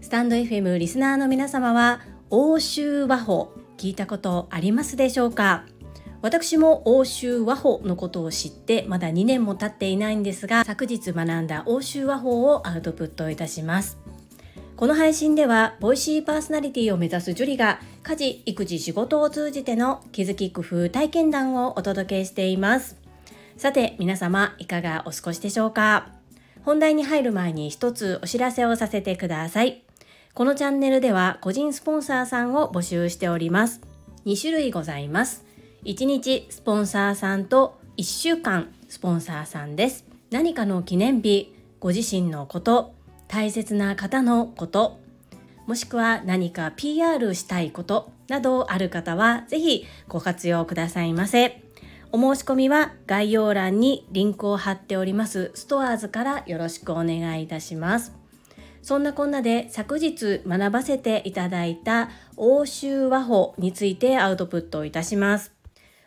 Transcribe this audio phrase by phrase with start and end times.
[0.00, 5.64] スタンド FM リスナーの皆様は欧州和法聞いたことありますでしょうか？
[6.20, 13.98] 私も欧州和法のことを知ってまだ2年も経っていないんですが昨日学んだ欧州和法をアウトプットいたします。
[14.76, 23.01] この配信ではボイシーパーソナリティを目指すジュリが家事育児仕事を通じての気づき工夫体験談をお届けしています。
[23.56, 26.08] さて皆様いかがお過ごしでしょうか？
[26.64, 29.84] 本題に入る前に一つお知らせをさせてください。
[30.34, 33.80] このチャンネルでは個人スポンサーさんを募集しております。
[34.26, 35.44] 2種類ございます。
[35.84, 40.04] 1日スポンサーさんと1週間スポンサーさんです。
[40.30, 42.94] 何かの記念日ご自身のこと
[43.28, 44.98] 大切な方のこと
[45.66, 51.62] もしくは何か PR したいことなどある方はぜひご活用くださいませ。
[52.14, 55.50] お申し込みは概要欄にリンクを貼っております。
[55.54, 58.12] STORES からよろしくお願いいたします。
[58.82, 65.52] そんなこんなで昨日学ばせていただいた応酬話法についてアウトプットをいたします。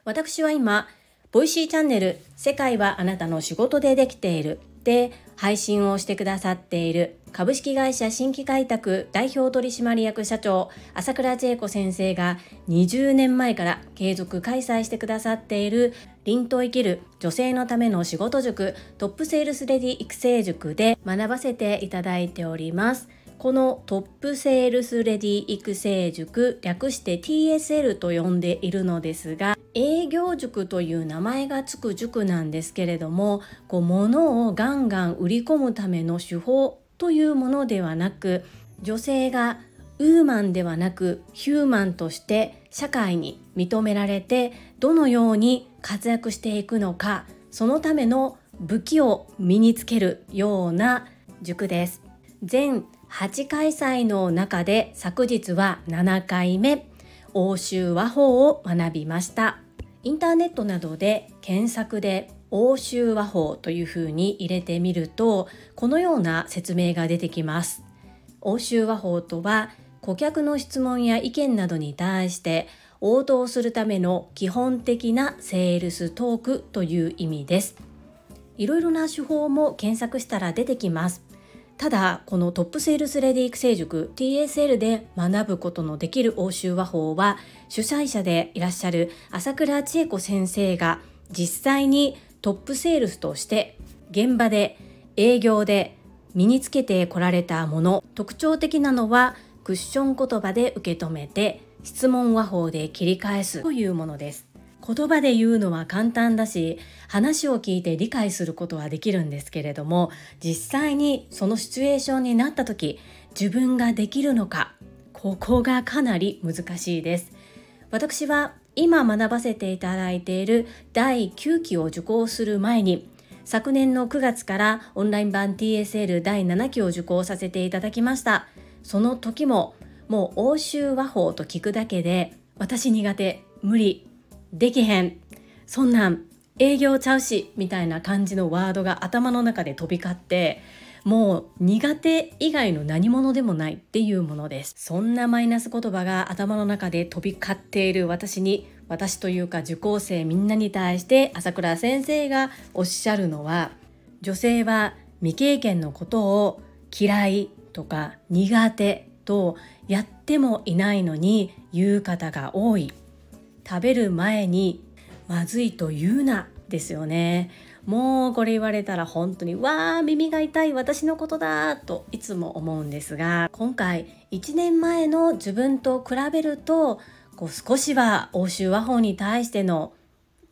[0.03, 0.87] 私は今、
[1.31, 12.37] Voicy チャンネル、世界はあなたの仕事でできているで配信をしてくださっている株式会社新規開拓代表取締役社長朝倉千恵子先生が
[12.69, 23.09] 20年前から継続開催してくださっている凛と生きる女性のための仕事塾トップセールスレディ育成塾で学ばせていただいております。
[23.37, 38.43] このトップセールスレディ育成塾略して TSL と呼んでいるのですが営業塾という名前がつく塾なんですけれどもこう物をガンガン売り込むための手法というものではなく
[38.81, 39.59] 女性が
[39.99, 51.07] ウーマンではなくヒューマンとして社会に認められてどのように活躍していくのかそのための武器を身につけるような
[51.41, 52.01] 塾です。
[52.43, 56.87] 全8開催の中で昨日は7回目
[57.33, 59.59] 欧州和法を学びました
[60.03, 67.83] インターネットなどで検索で欧州和法というふうに入れてみるとこのような説明が出てきます。
[68.39, 72.69] 欧州和法とは顧客の質問や意見などに対して
[73.01, 77.75] 応答するための基本的なセールストークという意味です。
[78.57, 81.25] いろいろな手法も検索したら出てきます。
[81.75, 87.37] ただこのトップセールスレディ育成塾 TSL で学ぶことのできる欧州和法は
[87.67, 91.01] 主催者でいらっしゃる朝倉千恵子先生が
[91.31, 93.75] 実際にトップセールスとして
[94.11, 94.77] 現場で
[95.17, 95.97] 営業で
[96.35, 98.03] 身につけてこられたもの。
[98.13, 103.63] 特徴的なのはクッション言葉で受け止めて質問和法で切り返す。
[103.63, 104.45] というものです。
[104.85, 112.99] 言葉で言うのは簡単だし話を聞いて理解することはできるんですけれども実際にそのシチュエーションになった時
[113.31, 114.75] 自分ができるのか
[115.13, 117.31] ここがかなり難しいです。
[117.89, 123.09] 私は今学ばせていただいている第9期を受講する前に
[123.45, 128.47] 昨年の9月からオンライン版 TSL 第7期を受講させていただきました。
[128.85, 129.75] その時も
[130.07, 134.07] もう欧州和法と聞くだけで私苦手無理
[134.53, 135.17] できへん
[135.65, 136.21] そんなん
[136.59, 140.61] 営業ちゃうしみたいな感じのワードが頭の中で飛び交って
[141.05, 144.73] もう苦手以外の何者でもないっていうものです。
[144.75, 153.71] そんなマイナス言葉が頭の中で飛び交っている私に私というか受講生みんなに対して朝倉先生がおっしゃるのは
[154.21, 162.91] 女性は未経験のことを嫌いとか苦手とやってもいないのに言う方が多い。
[163.67, 164.83] 食べる前に
[165.27, 167.51] まずいと言うなですよね。
[167.85, 176.99] もうこれ言われたら本当にわー耳が痛い私のことだといつも思うんですが今回1年前の自分と比べると
[177.35, 179.93] こう少しは欧州和法に対しての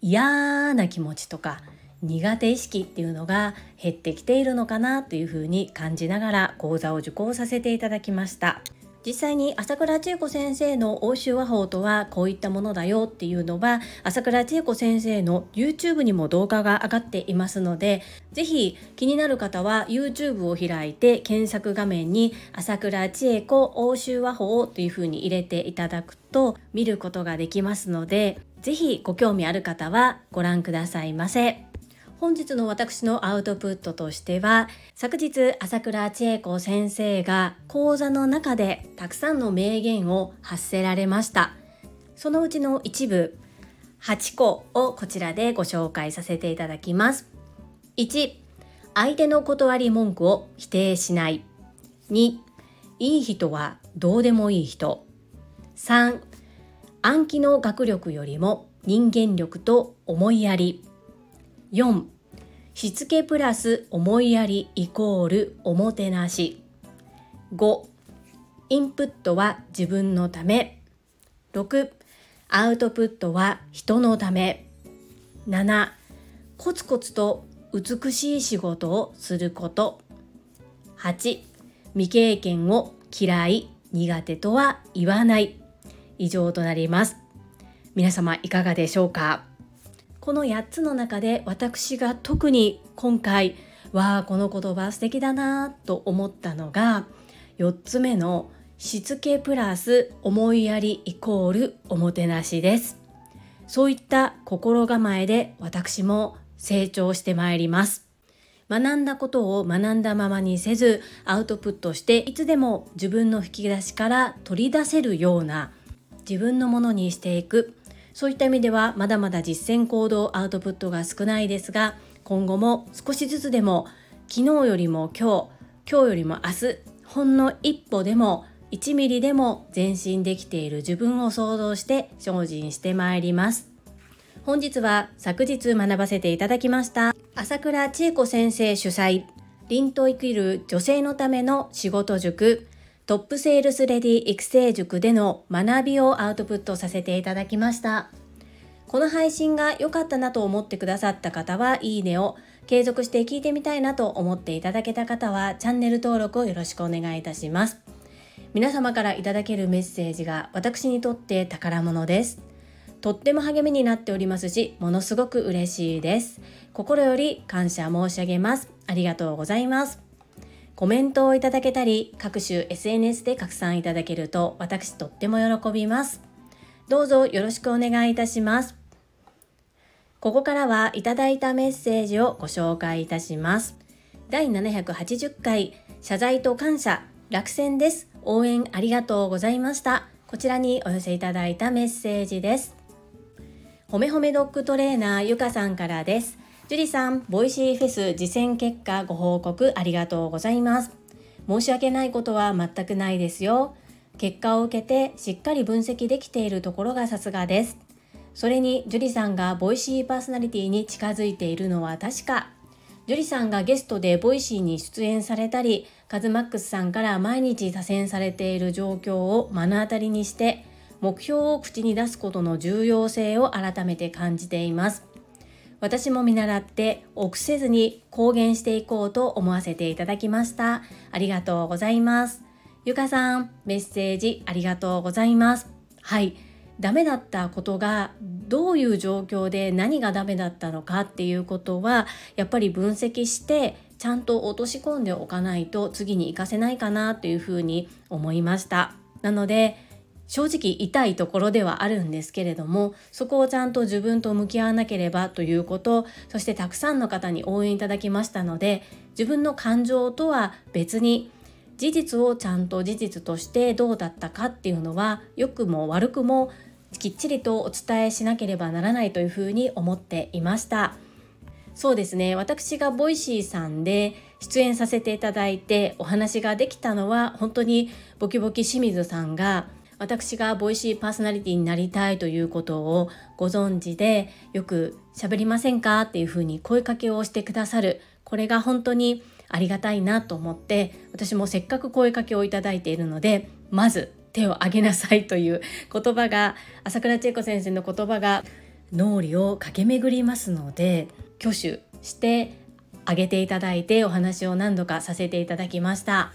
[0.02, 1.62] 嫌な気持ちとか
[2.04, 8.62] 苦手意識っていうのが減ってきているのかなというふうに感じながら講座を受講させていただきました。
[9.06, 18.02] 実際に朝倉千恵子先生の欧州和法とはこういったものだよっていうのは朝倉千恵子先生の YouTube にも動画が上がっていますので
[18.32, 31.73] ぜひ気になる方は YouTube を開いて検索画面に朝倉千恵子欧州和法というふうに入れていただくと見ることができますのでぜひご興味ある方はご覧くださいませ。
[32.24, 41.52] 本日の私のアウトプットとしては昨日朝倉千恵子先生が講座の中でたくさんの名言を発せられました。
[42.16, 43.38] そのうちの一部
[44.04, 47.28] 8個をこちらでご紹介させていただきます。
[47.98, 48.32] 1
[48.94, 51.44] 相手の断り文句を否定しない。
[52.10, 52.38] 2
[53.00, 55.06] いい人はどうでもいい人。
[55.76, 56.22] 3
[57.02, 60.86] 暗記の学力よりも人間力と思いやり。
[61.74, 62.13] 4
[62.74, 66.62] しつけプラス思いやりイコールおもてなし。
[67.56, 67.86] 5
[68.70, 70.82] インプットは自分のため。
[71.54, 71.90] 6
[72.50, 74.68] アウトプットは人のため。
[75.48, 75.90] 7
[76.58, 80.02] コツコツと美しい仕事をすること。
[80.98, 81.40] 8
[81.94, 85.60] 未経験を嫌い苦手とは言わない。
[86.18, 87.18] 以上となります。
[87.94, 89.53] 皆様いかがでしょうか？
[90.24, 93.58] この8つの中で私が特に今回
[93.92, 97.08] わあこの言葉素敵だなと思ったのが
[97.58, 102.98] 4つ目のしつけプラス思いやりイコールおもてなしです。
[103.68, 108.08] そういった心構えで私も成長してまいります。
[108.70, 115.74] 学んだことを学んだままにせずアウトプットしていつでも自分の引き出しから取り出せるような
[116.22, 117.76] 自分のものにしていく
[118.14, 123.88] そういった意味ではまだまだ実践行動アウトプットが少ないですが今後も少しずつでも
[124.28, 125.50] 昨日よりも今
[125.86, 133.74] 日今日よりも明日ほんの一歩でも1ミリでも前進できている自分を想像して精進してまいります。
[134.46, 139.24] 本日は昨日学ばせていただきました朝倉千恵子先生主催
[139.70, 142.68] 凛と生きる女性のための仕事塾。
[143.06, 148.10] トップセールスレディ育成塾での学びをアウトプットさせていただきました。
[148.88, 157.82] この配信が良かったなと思ってくださった方はいいねを、継続して聞いてみたいなと思っていただけた方はチャンネル登録をよろしくお願いいたします。
[158.54, 162.40] 皆様からいただけるメッセージが私にとって宝物です。
[163.02, 166.40] とっても励みになっておりますし、ものすごく嬉しいです。
[166.72, 168.70] 心より感謝申し上げます。
[168.88, 170.13] ありがとうございます。
[170.76, 176.22] コメントをいただけたり、各種 SNS で拡散いただけると私とっても喜びます。
[176.90, 178.76] どうぞよろしくお願いいたします。
[180.20, 183.78] ここからはいただいたメッセージをご紹介いたします。
[184.30, 188.08] 第780回謝罪と感謝落選です。
[188.24, 190.08] 応援ありがとうございました。
[190.28, 192.76] こちらにお寄せいただいたメッセージです。
[193.90, 196.40] ほめほめドッグトレーナーゆかさんからです。
[196.70, 200.92] 樹里さん、 Voicy フェス実践結果ご報告ありがとうございます。
[201.46, 203.76] 申し訳ないことは全くないですよ。
[204.18, 207.78] 結果を受けてしっかり分析できているところがさすがです。
[208.34, 212.48] それに樹里さんが Voicy パーソナリティに近づいているのは確か。
[213.08, 220.64] 樹里さんがゲストで Voicy に出演されたり、カズマックスさんから毎日他薦されている状況を目の当たりにして、
[221.02, 225.04] 目標を口に出すことの重要性を改めて感じています。
[225.84, 230.82] 私も見習って臆せずに公言していこうと思わせていただきました。
[231.12, 232.42] ありがとうございます。
[232.86, 235.68] ゆかさん、メッセージありがとうございます。
[236.02, 236.38] はい。
[236.80, 242.08] ダメだったことがどういう状況で何がダメだったのかっていうことは
[242.38, 248.96] やっぱり分析してちゃんと落とし込んでおかないと次に活かせないかなというふうに思いました。
[249.22, 249.76] なので
[250.34, 261.30] 正直痛いところではあるんですけれどもそこをちゃんと自分と向き合わなければということそしてたくさんの方に応援いただきましたので自分の感情とは別に
[261.78, 266.50] 事実をちゃんと事実としてどうだったかっていうのは良くも悪くも
[266.98, 270.96] きっちりとお伝えしなければならないというふうに思っていました。
[271.76, 272.36] そうですね。
[272.36, 279.68] 私が Voicy さんで出演させていただいてお話ができたのは本当にボキボキ清水さんが
[280.00, 288.02] 私が Voicy パーソナリティになりたいということをご存知でよく喋りませんかっていうふうに声かけをしてくださる。
[288.24, 298.44] これが本当にありがたいなと思って私もせっかく声かけをいただいているのでまず手を挙げなさいという言葉が朝倉千恵子先生の言葉が
[298.92, 301.08] 脳裏を駆け巡りますので
[301.40, 302.58] 挙手して
[303.06, 306.32] あげていただいてお話を何度かさせていただきました。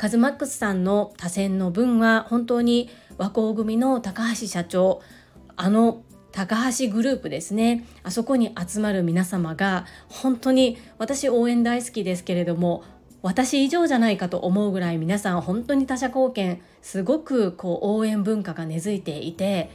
[0.00, 2.88] カズマックスさんの多選の分は本当に
[3.18, 5.02] 和光組の高橋社長。
[5.56, 6.00] あの
[6.32, 7.84] 高橋グループですね。
[8.02, 12.82] あそこに集まる皆様が本当に私応援大好きですけれども
[13.20, 19.68] 私以上じゃないかと思うぐらい皆さん本当に他者貢献すごくこう応援文化が根付いていて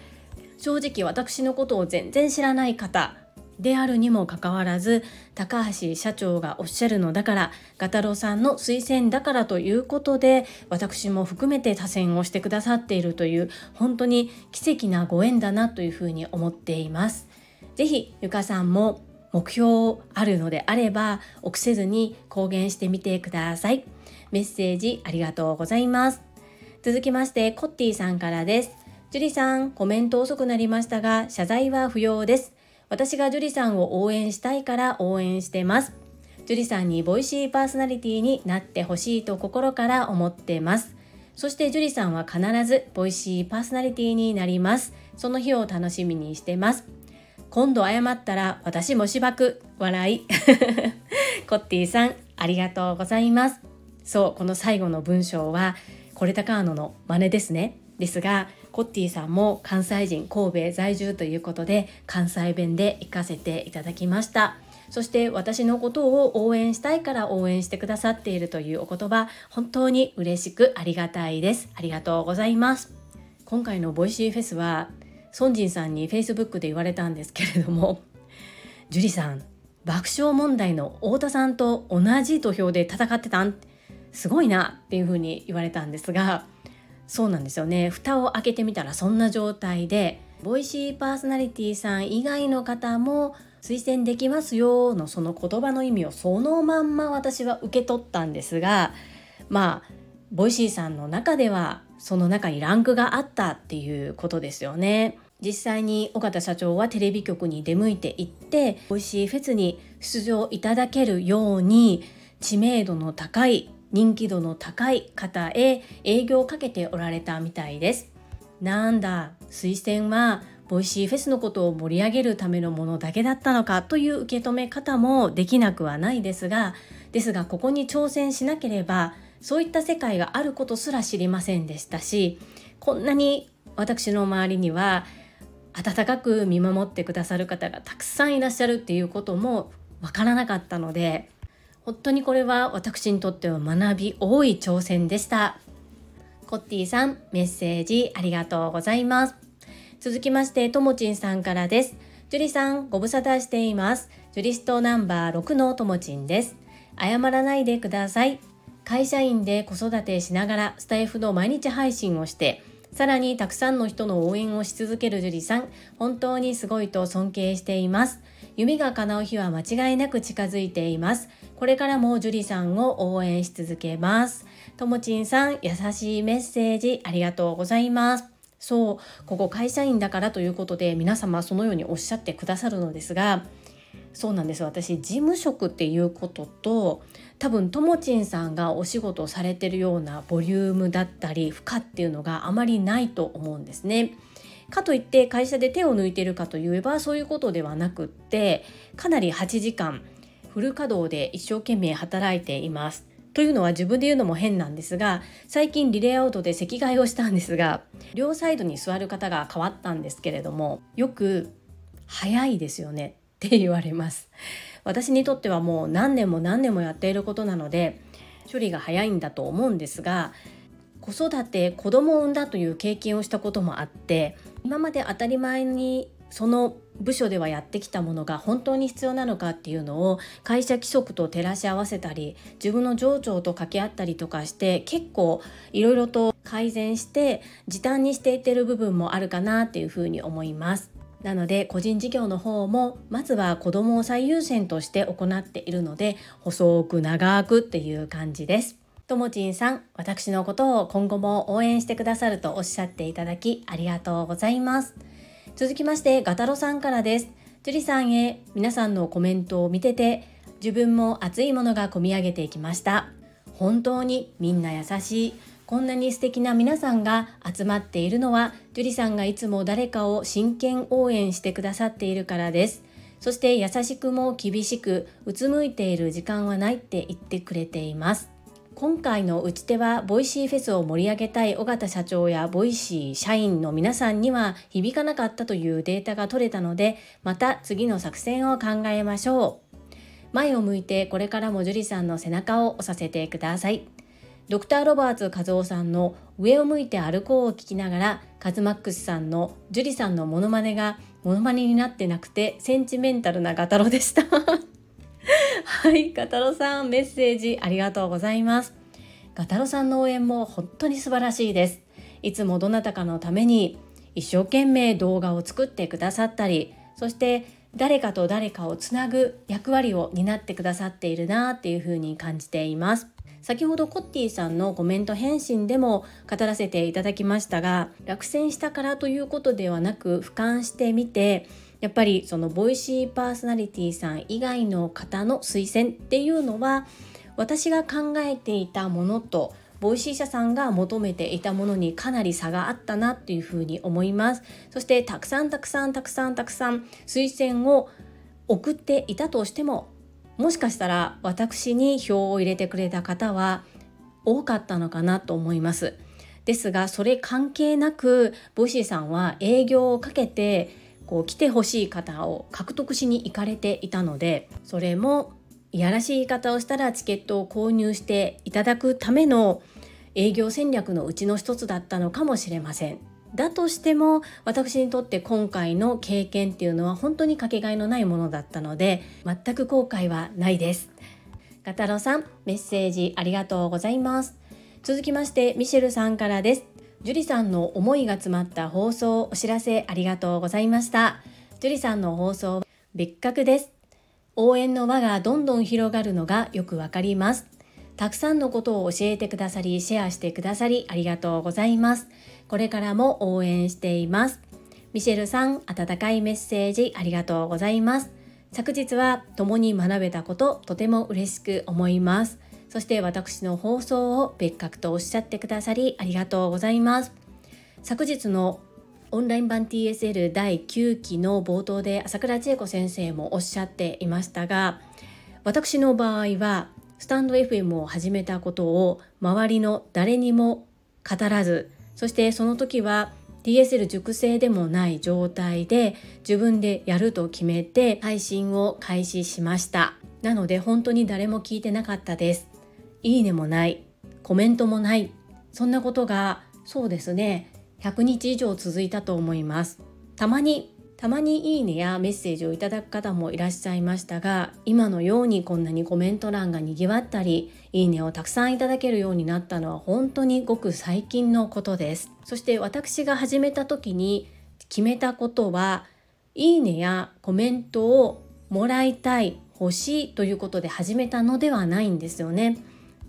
[0.58, 3.16] 正直私のことを全然知らない方
[3.60, 17.28] であるにもかかわらず高橋社長がおっしゃるのだからガタロさんの推薦だからということで私も含めて多選をしてくださっているという本当に奇跡なご縁だなというふうに思っています。
[17.76, 23.86] ぜひゆかさんも目標あるのであれば臆せずに公言してみてください。
[24.32, 26.22] メッセージありがとうございます。
[26.82, 28.72] 続きましてコッティさんからです。
[29.12, 32.55] ジュリさんコメント遅くなりましたが謝罪は不要です。
[32.90, 35.94] 私がジュリさんを応援したいから応援してます。
[36.46, 40.96] ジュリさんにボイシーパーソナリティになってほしいと心から思ってます。
[41.36, 44.94] そしてジュリさんは必ずボイシーパーソナリティになります。
[45.18, 46.86] その日を楽しみにしてます。
[47.50, 50.28] 今度謝ったら私もしばく笑い。
[51.50, 53.62] コッティさんありがとうございます。
[54.04, 55.76] そうこの最後の文章は
[56.14, 57.80] コレタカーノの真似ですね。
[57.98, 64.58] ですがコッティさんも関西人神戸在住ということで関西弁で行かせていただきました。
[64.90, 69.30] そして私のことを応援したいから応援してくださっているというお言葉。
[69.50, 71.70] 本当に嬉しくありがたいです。
[71.74, 72.94] ありがとうございます。
[73.46, 74.90] 今回のボイシーフェスは
[75.32, 78.02] ソンジンさんに Facebook で言われたんですけれども
[78.92, 79.42] 樹里さん
[79.86, 83.56] 爆笑問題の太田さんと同じ土俵で戦ってたん
[84.12, 86.44] すごいなっていうふうに言われたんですが
[87.08, 98.94] そうなんですよね蓋を開けてみたらそんな状態でボイシーパーソナリティさん以外の方も推薦できますよのその言葉の意味をそのまんま私は受け取ったんですが
[99.50, 99.94] まあ
[100.32, 105.18] ボイシーさんの中ではその中にランクがあったっていうことですよね。
[105.42, 112.04] 実際に尾形社長はテレビ局に出向いていってボイシーフェスに出場いただけるように
[112.40, 118.12] 知名度の高い人気度の高い方へ営業をかけておられたみたいです。
[118.62, 126.74] なんだ推薦はボイシーフェスのことを盛り上げるためのものだけだったのかという受け止め方もできなくはないですが
[127.14, 132.40] ですがここに挑戦しなければそういった世界があることすら知りませんでしたし
[132.80, 135.06] こんなに私の周りには
[135.74, 139.72] 温かく見守ってくださる方がたくさんいらっしゃるっていうことも
[140.02, 141.30] わからなかったので
[141.86, 145.60] 本当にこれは私にとっては学び多い挑戦でした。
[146.48, 149.36] コッティさんメッセージありがとうございます。
[150.00, 151.96] 続きましてともちんさんからです。
[152.30, 154.10] ジュリさんご無沙汰しています。
[154.34, 156.56] ジュリストナンバー6のともちんです。
[157.00, 158.40] 謝らないでください。
[158.84, 162.64] 会社員で子育てしながらスタイフの毎日配信をして
[162.96, 165.68] さらにたくさんの人の応援をし続ける樹里さん、
[166.00, 168.22] 本当にすごいと尊敬しています。
[168.58, 171.30] 夢が叶う日は間違いなく近づいています。
[171.58, 174.46] これからも樹里さんを応援し続けます。
[174.78, 178.26] ともちんさん、優しいメッセージありがとうございます。
[178.60, 183.46] そう、ここ会社員だからということで皆様そのようにおっしゃってくださるのですが、
[184.14, 187.04] そうなんです私事務職っていうことと
[187.38, 194.14] 多分ともちんさんがお仕事をされてるようなボリュームだったり負荷っていうのがあまりないと思うんですね。
[194.70, 198.64] かといって会社で手を抜いてるかといえばそういうことではなくって
[198.96, 200.02] かなり8時間
[200.50, 203.06] フル稼働で一生懸命働いています。
[203.34, 207.82] というのは自分で言うのも変なんですが最近リレーアウトで席替えをしたんですが
[208.14, 211.52] 両サイドに座る方が変わったんですけれどもよく
[212.08, 214.30] 早いですよねって言われます
[214.86, 218.00] 私にとってはもう何年も何年もやっていることなので
[218.50, 220.32] 処理が早いんだと思うんですが
[221.02, 240.90] 子育て子供を産んだという経験をしたこともあって今まで当たり前にその部署ではやってきたものが本当に必要なのかっていうのを会社規則と照らし合わせたり自分の上長と掛け合ったりとかして結構いろいろと改善して時短にしていってる部分もあるかなっていうふうに思います。
[241.22, 248.80] なので個人事業の方もまずは子供を最優先として行っているので細く長くっていう感じです。
[249.08, 254.96] ともちんさん、私のことを今後も応援してくださるとおっしゃっていただきありがとうございます。
[255.56, 257.28] 続きましてガタロさんからです。
[257.62, 263.10] 樹里さんへ皆さんのコメントを見てて自分も熱いものが込み上げていきました。
[263.54, 265.34] 本当にみんな優しい
[265.68, 272.84] こんなに素敵な皆さんが集まっているのは樹里さんがいつも誰かを真剣応援してくださっているからです
[273.20, 278.35] そして優しくも厳しくうつむいている時間はないって言ってくれています
[278.76, 289.96] 今回の打ち手はボイシーフェスを盛り上げたい尾形社長やボイシー社員の皆さんには響かなかったというデータが取れたのでまた次の作戦を考えましょう。
[290.34, 293.88] 前を向いてこれからも樹里さんの背中を押させてください。
[294.50, 304.24] ドクター・ロバーツ和夫さんの「上を向いて歩こう」を聞きながらカズマックスさんのジュリさんのモノマネがモノマネになってなくてセンチメンタルなガタロでした。
[305.68, 308.76] はいガタロさんメッセージありがとうございます。
[309.34, 311.82] ガタロさんの応援も本当に素晴らしいです。
[312.22, 313.80] いつもどなたかのために
[314.14, 317.46] 一生懸命動画を作ってくださったりそして
[317.76, 323.08] 誰かと誰かをつなぐ役割を担ってくださっているなっていうふうに感じています。
[323.42, 331.48] 先ほどコッティさんのコメント返信でも語らせていただきましたが落選したからということではなく俯瞰してみて
[331.82, 336.86] やっぱりそのボイシーパーソナリティさん以外の方の推薦っていうのは
[337.38, 347.90] 私が考えていたものとボイシー社さんが求めていたものにかなり差があったなっていうふうに思いますそしてたくさんたくさんたくさんたくさん推薦を
[348.48, 349.90] 送っていたとしても
[350.38, 353.64] もしかしたら私に票を入れてくれた方は
[354.26, 355.94] 多かったのかなと思います。
[356.46, 365.34] ですがそれ関係なくボイシーさんは営業をかけてこう来てほしい方を獲得しに行かれていたのでそれも
[365.72, 369.62] いやらしい言い方をしたらチケットを購入していただくための
[370.16, 373.00] 営業戦略のうちの一つだったのかもしれません。
[373.36, 380.90] だとしても私にとって今回の経験っていうのは本当にかけがえのないものだったので全く後悔はないです。
[381.66, 384.38] ガタロさんメッセージありがとうございます。
[384.84, 386.75] 続きましてミシェルさんからです。
[387.02, 391.22] ジュリさんの思いが詰まった放送お知らせありがとうございました。
[391.60, 393.72] ジュリさんの放送別格です。
[394.36, 397.48] 応援の輪がどんどん広がるのがよくわかります。
[397.96, 402.08] たくさんのことを教えてくださり、シェアしてくださりありがとうございます。
[402.48, 404.42] これからも応援しています。
[404.92, 408.12] ミシェルさん、温かいメッセージありがとうございます。
[408.52, 412.40] 昨日は共に学べたこと、とても嬉しく思います。
[412.76, 417.14] そして私の放送を別格とおっしゃってくださりありがとうございます。
[417.84, 418.60] 昨日の
[419.12, 424.82] オンライン版 TSL 第9期の冒頭で朝倉千恵子先生もおっしゃっていましたが
[425.46, 426.68] 私の場合は
[427.00, 430.68] スタンド FM を始めたことを周りの誰にも
[431.10, 433.14] 語らずそしてその時は
[433.44, 435.96] DSL 熟成でもない状態で
[436.28, 442.55] 自分でやると決めて配信を開始しましたなので本当に誰も聞いてなかったです
[443.06, 443.84] いいねもない
[444.24, 445.12] コメントもない
[445.52, 447.52] そんなことがそうですね
[447.82, 449.80] 100日以上続いたと思います。
[450.16, 462.10] たまにたまにいいねやメッセージをいただく方もいらっしゃいましたが今のようにこんなにコメント欄がにぎわったりいいねをたくさんいただけるようになったのは本当にごく最近のことです。
[462.24, 464.32] そして私が始めた時に
[464.68, 465.86] 決めたことは
[466.34, 472.58] いいねやコメントをもらいたい欲しいということで始めたのではないんですよね。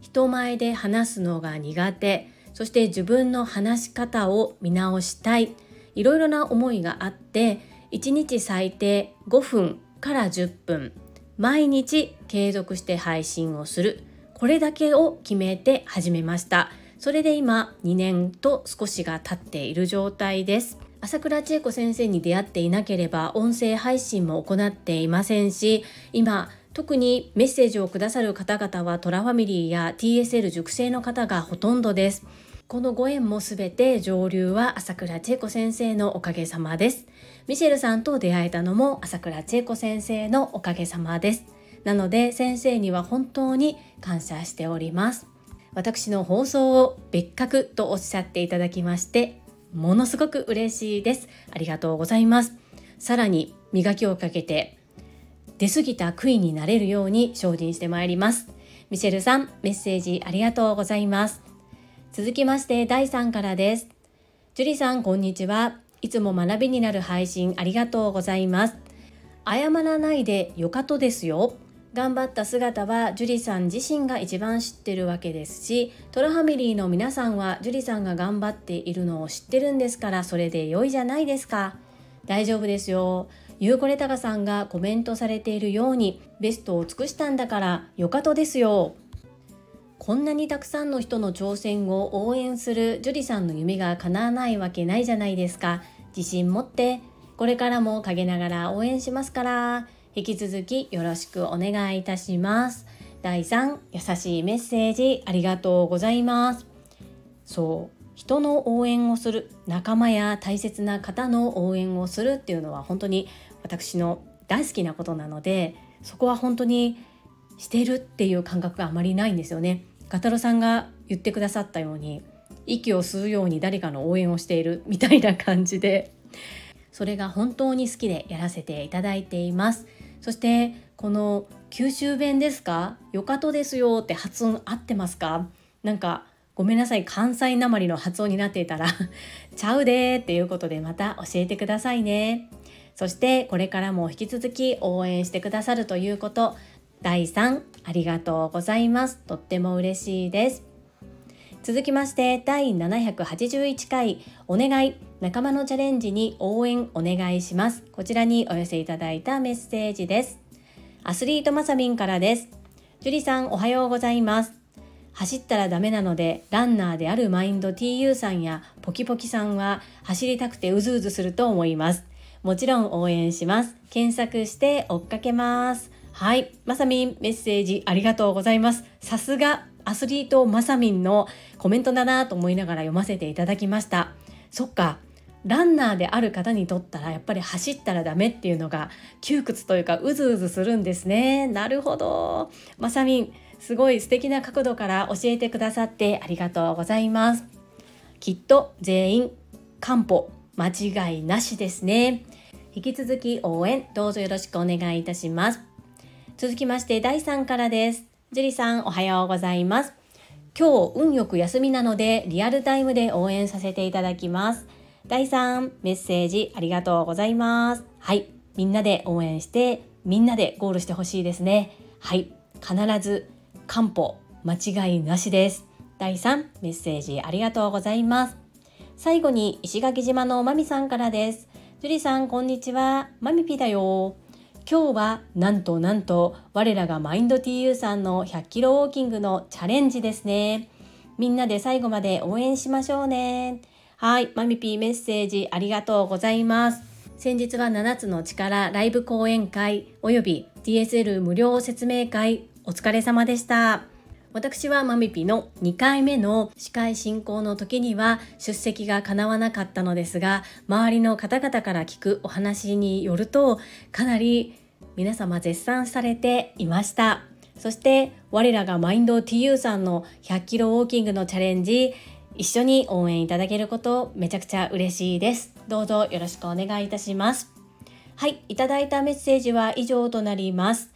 [0.06, 5.52] 人前で話すのが苦手そして自分の話し方を見直したい
[5.96, 7.58] いろいろな思いがあって
[7.90, 10.92] 1日最低5分から10分
[11.38, 14.04] 毎日継続して配信をする。
[14.32, 16.70] これだけを決めて始めました。
[16.98, 20.78] それで今2年と少しが経っている状態です。
[21.02, 32.26] 朝倉千恵子先生に出会っていなければ音声配信も行っていませんし今特にメッセージをくださる方々はトラファミリーや TSL 熟成の方がほとんどです
[32.68, 37.06] このご縁もすべて上流は朝倉千恵子先生のおかげさまです。
[37.46, 41.44] ミシェルさんと出会えたのも朝倉千恵子先生のおかげさまです。
[41.84, 45.26] なので先生には本当に感謝しております。
[45.72, 49.40] 私の放送を別格とおっしゃっていただきまして、
[49.72, 51.28] ものすごく嬉しいです。
[51.52, 52.52] ありがとうございます。
[52.98, 54.75] さらに磨きをかけて
[55.58, 58.48] 出過ぎた悔いになれるように精進してまいります。
[58.90, 61.42] ミシェルさん、メッセージありがとうございます。
[62.12, 63.88] 続きまして第3からです。
[64.54, 65.78] 樹里さん、こんにちは。
[66.02, 68.76] いつも学びになる配信ありがとうございます。
[69.46, 71.56] 謝らないでよかとですよ。
[71.96, 81.76] 頑張った姿は樹里さん自身が一番知ってるわけですしトラファミリーの皆さんは樹里さんが頑張っているのを知ってるんですからそれで良いじゃないですか
[82.26, 88.96] 大丈夫ですよゆうこれたかさんがコメントされているようにベストを尽くしたんだからよかとですよ。
[89.98, 95.82] こんなにたくさんの人の挑戦を応援するジュリさんの夢が叶わないわけないじゃないですか。
[96.16, 97.00] 自信持って
[97.36, 99.88] これからも陰ながら応援しますから。
[100.14, 102.86] 引き続きよろしくお願いいたします。
[103.20, 106.66] 第3優しいメッセージありがとうございます。
[107.44, 107.95] そう。
[108.16, 113.28] 人の応援をする仲間や大切な方の応援をするっていうのは本当に
[113.62, 116.98] 私の大好きなことなのでそこは本当に
[117.58, 119.84] してるっていう感覚があまりないんですよね。
[120.08, 122.22] ガタロさんが言ってくださったように
[122.66, 126.12] 息を吸うように誰かの応援をしているみたいな感じで
[126.92, 129.86] それが本当に好きでやらせていただいています。
[130.20, 132.96] そしてこの九州弁ですか？
[133.12, 135.46] よかとですよって発音合ってますか？
[135.82, 136.24] なんか
[136.56, 137.04] ごめんなさい。
[137.04, 138.86] 関西なまりの発音になっていたら
[139.54, 142.48] ちゃうでーっていうことでまた教えてくださいね。
[142.94, 146.56] そしてこれからも引き続き応援してくださるということ
[147.02, 149.18] 第3ありがとうございます。
[149.26, 150.64] とっても嬉しいです。
[151.62, 157.82] 続きまして第781回お願い仲間のチャレンジに応援お願いします。
[157.92, 160.38] こちらにお寄せいただいたメッセージです。
[161.04, 162.48] アスリートマサミンからです。
[163.00, 164.65] ジュリさんおはようございます。
[165.16, 172.04] 走ったらダメなのでランナーであるマインド TU さんやポキポキさんは走りたくてうずうずすると思います。
[172.42, 173.74] もちろん応援します。
[173.88, 175.90] 検索して追っかけます。
[176.12, 176.52] はい。
[176.66, 178.84] まさみんメッセージありがとうございます。
[179.00, 184.12] さすがアスリートまさみんのコメントだなと思いながら読ませていただきました。
[184.50, 184.98] そっか。
[185.46, 191.46] ランナーである方にとったらやっぱり走ったらダメっていうのが窮屈というかうずうずするんですね。
[191.46, 192.50] なるほど。
[192.78, 197.44] まさみんすごい素敵な角度から教えてくださってありがとうございます
[198.20, 199.30] きっと全員
[199.80, 202.24] 漢方間違いなしですね
[202.74, 205.60] 引き続き応援どうぞよろしくお願いいたします
[206.36, 209.94] 続きまして第3からですジュリさんおはようございます。
[210.58, 214.66] 今日運よく休みなのでリアルタイムで応援させていただきます。
[215.06, 217.84] 第3メッセージありがとうございます。
[218.00, 221.70] はい、みんなで応援してみんなでゴールしてほしいですね。
[222.00, 223.30] はい、必ず
[223.66, 225.66] 漢方間違いなしです。
[225.98, 228.36] 第3メッセージありがとうございます。
[228.96, 231.48] 最後に石垣島のまみさんからです。
[231.80, 233.10] ジュリさんこんにちは。
[233.20, 234.16] まみぴだよ。
[234.68, 240.70] 今日はなんとなんと我らがマインド TU さんの100キロウォーキングのチャレンジですね。
[241.18, 243.62] みんなで最後まで応援しましょうね。
[243.96, 246.82] はい、マミピーメッセージありがとうございます。
[247.16, 253.84] 先日は7つの力ライブ講演会および DSL 無料説明会お疲れ様でした。
[254.32, 263.60] 私はマミピの2回目の司会進行の時には出席が叶わなかったのですが周りの方々から聞くお話によると
[263.92, 264.58] かなり
[264.96, 267.22] 皆様絶賛されていました。
[267.56, 271.94] そして我らがマインド TU さんの100キロウォーキングのチャレンジ
[272.34, 275.54] 一緒に応援いただけることめちゃくちゃ嬉しいです。
[275.68, 277.52] どうぞよろしくお願いいたします。
[278.16, 280.95] はいいただいたメッセージは以上となります。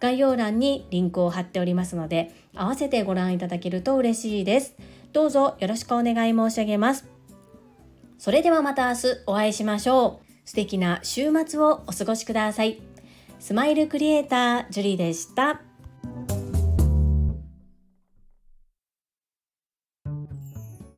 [0.00, 4.74] 概要欄にリンクを貼っておりますので、合わせてご覧いただけると嬉しいです。
[5.12, 7.06] どうぞよろしくお願い申し上げます。
[8.18, 10.26] それではまた明日お会いしましょう。
[10.44, 12.80] 素敵な週末をお過ごしください。
[13.38, 15.60] スマイルクリエイター、ジュリーでした。